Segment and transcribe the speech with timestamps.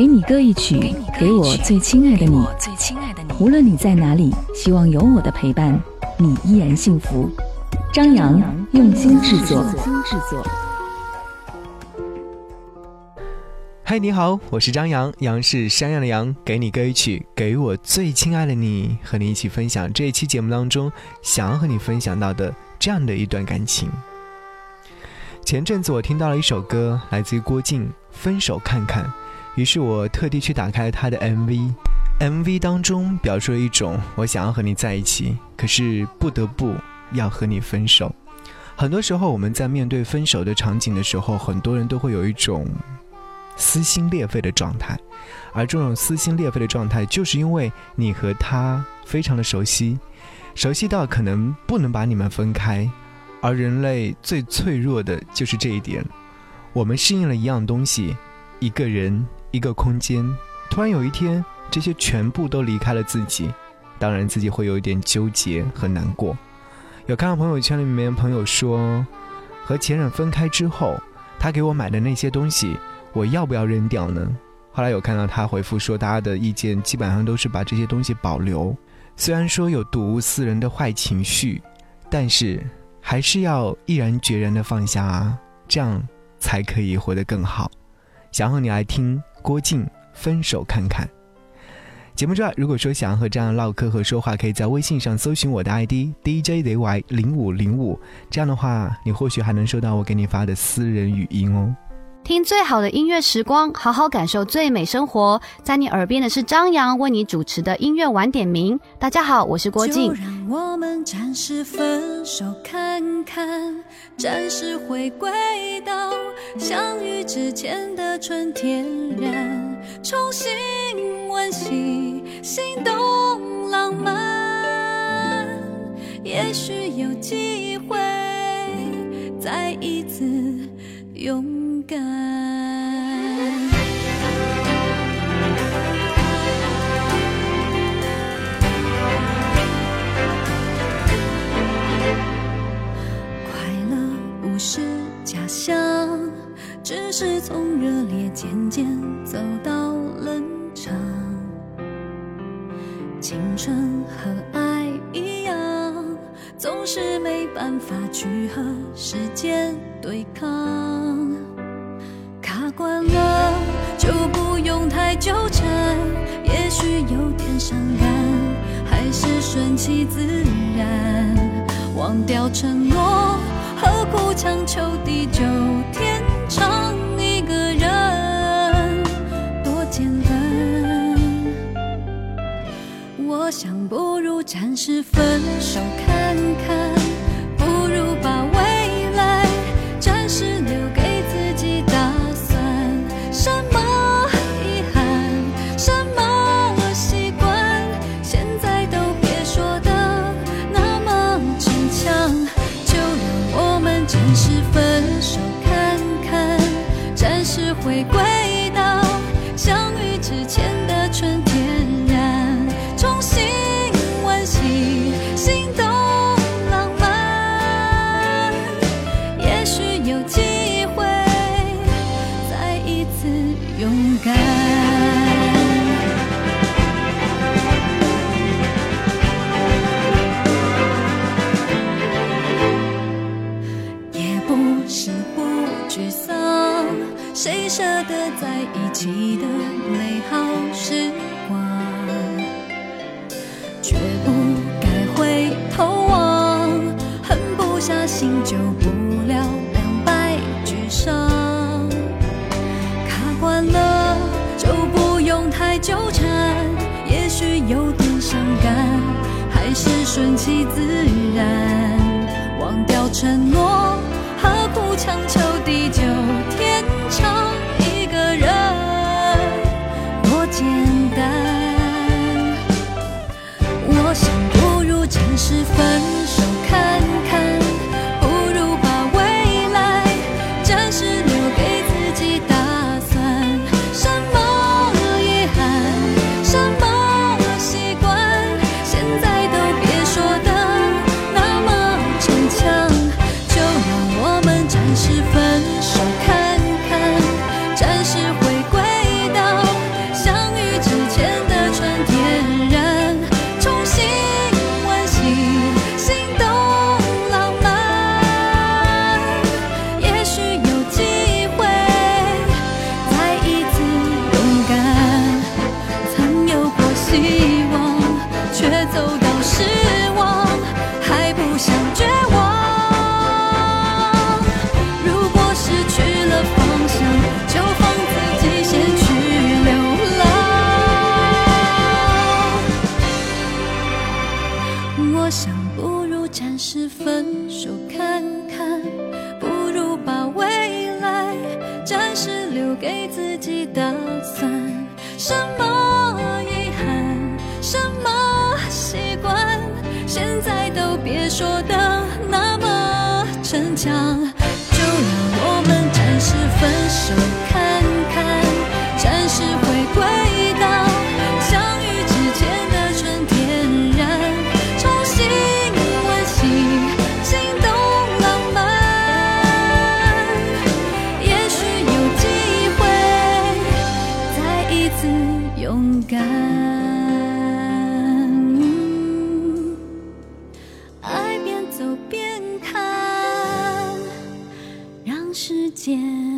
[0.00, 2.42] 给你歌一曲，给我最亲爱的你。
[3.38, 5.78] 无论你在哪里，希望有我的陪伴，
[6.16, 7.28] 你依然幸福。
[7.92, 8.40] 张扬
[8.72, 9.62] 用心制作。
[13.84, 20.90] 嗨，你好，我是张扬，杨是山羊的羊，给你歌一曲，给我最亲爱的你，和你一起分享这一期节目当中
[21.20, 23.90] 想要和你分享到的这样的一段感情。
[25.44, 29.04] 前阵子我听到了一首歌，来自于郭靖，《分手看看》，
[29.60, 36.74] 于是我特地去打开了他的 MV，MV 当中表述了一种我想要和你在一起，可是不得不
[37.12, 38.10] 要和你分手。
[38.74, 42.66] 很多时候我们在面对分手的场景的时候，很多人都会有一种。
[43.56, 44.98] 撕心裂肺的状态，
[45.52, 49.98] 而这种撕心裂肺的状态，就是因为你和他非常的熟悉，
[50.54, 52.90] 熟悉到可能不能把你们分开。
[53.42, 56.02] 而人类最脆弱的就是这一点，
[56.72, 58.16] 我们适应了一样东西，
[58.60, 60.24] 一个人，一个空间，
[60.70, 63.52] 突然有一天，这些全部都离开了自己，
[63.98, 66.36] 当然自己会有一点纠结和难过。
[67.06, 69.04] 有看到朋友圈里面朋友说，
[69.64, 71.00] 和前任分开之后，
[71.38, 72.76] 他给我买的那些东西。
[73.12, 74.30] 我要不要扔掉呢？
[74.70, 78.72] 后来有看到他回复说，大家的意见基本上都是把这些东西保留。
[79.16, 81.60] 虽然说有睹物思人的坏情绪，
[82.08, 82.64] 但是
[83.00, 86.00] 还是要毅然决然的放下啊，这样
[86.38, 87.68] 才可以活得更好。
[88.30, 91.08] 想和你来听郭靖分手看看。
[92.14, 97.98] 节目之外，如果说想要和这样唠嗑和说话，可以在微信上搜寻我的 ID DJZY 零五零五，
[98.30, 101.74] 这样的话，你或许还能收到我给你发的私人语音哦。
[102.22, 105.40] 听最好的音乐时光，好好感受最美生活。
[105.64, 108.78] 在你耳边的是张扬为你主持的音乐晚点名。
[108.98, 110.12] 大家好，我是郭靖。
[110.14, 113.74] 让我们暂时分手看看，
[114.16, 115.30] 暂时回归
[115.80, 116.12] 到
[116.56, 118.86] 相遇之前的纯天
[119.20, 120.48] 然，重新
[121.28, 125.48] 温习，心动浪漫。
[126.22, 127.96] 也许有机会
[129.40, 130.24] 再一次
[131.14, 131.59] 拥。
[131.90, 131.98] 感
[143.44, 143.58] 快
[143.90, 143.96] 乐
[144.40, 144.80] 不是
[145.24, 145.76] 假象，
[146.84, 148.86] 只是从热烈渐渐
[149.24, 150.94] 走到冷场。
[153.20, 156.16] 青春和爱一样，
[156.56, 158.62] 总是没办法去和
[158.94, 160.99] 时间对抗。
[162.70, 163.52] 习惯了
[163.98, 165.66] 就不用太纠缠，
[166.44, 168.08] 也许有点伤感，
[168.88, 170.20] 还是顺其自
[170.78, 171.36] 然，
[171.96, 173.40] 忘掉承诺，
[173.76, 175.42] 何苦强求地久
[175.92, 176.94] 天长？
[177.18, 179.02] 一个人
[179.64, 181.18] 多简单，
[183.26, 185.80] 我想不如暂时分手
[213.20, 213.42] 心
[214.24, 215.86] 惋惜心动
[216.70, 218.52] 浪漫
[219.38, 221.04] 也许有机会
[222.50, 223.28] 再一次
[223.78, 223.90] 勇
[224.24, 224.34] 敢。
[234.12, 234.56] 也不
[234.88, 235.42] 是不
[235.90, 236.86] 沮丧
[237.34, 239.46] 谁舍得在一起的
[239.92, 241.10] 美好时
[248.20, 248.90] 心就不
[249.26, 251.88] 了，两败俱伤。
[253.08, 254.14] 看惯了
[254.58, 256.28] 就不用太纠缠，
[257.08, 259.00] 也许有点伤感，
[259.50, 260.82] 还是顺其自
[261.34, 261.98] 然。
[262.60, 263.96] 忘掉承诺，
[264.36, 265.40] 何苦强求？
[265.64, 266.02] 地久
[266.58, 268.52] 天长，一个人
[270.24, 270.66] 多简
[271.16, 271.24] 单。
[273.88, 275.89] 我想，不如暂时分。
[350.74, 353.92] 都别说的那么逞强
[354.72, 355.12] 就让
[355.42, 357.14] 我们暂时分手
[357.48, 357.82] 看
[358.12, 358.16] 看
[358.96, 359.62] 暂时回
[359.94, 360.00] 归
[360.60, 360.64] 到
[361.40, 361.50] 相
[361.80, 362.40] 遇之前
[362.70, 363.32] 的纯天
[363.96, 364.00] 然
[364.78, 365.16] 重新
[366.06, 366.38] 温习
[367.22, 367.30] 心
[367.60, 367.66] 动
[368.20, 368.24] 浪
[368.54, 368.58] 漫
[371.20, 372.22] 也许有机
[372.76, 372.80] 会
[374.36, 374.38] 再
[374.70, 375.06] 一次
[375.60, 376.99] 勇敢。
[385.80, 386.29] 间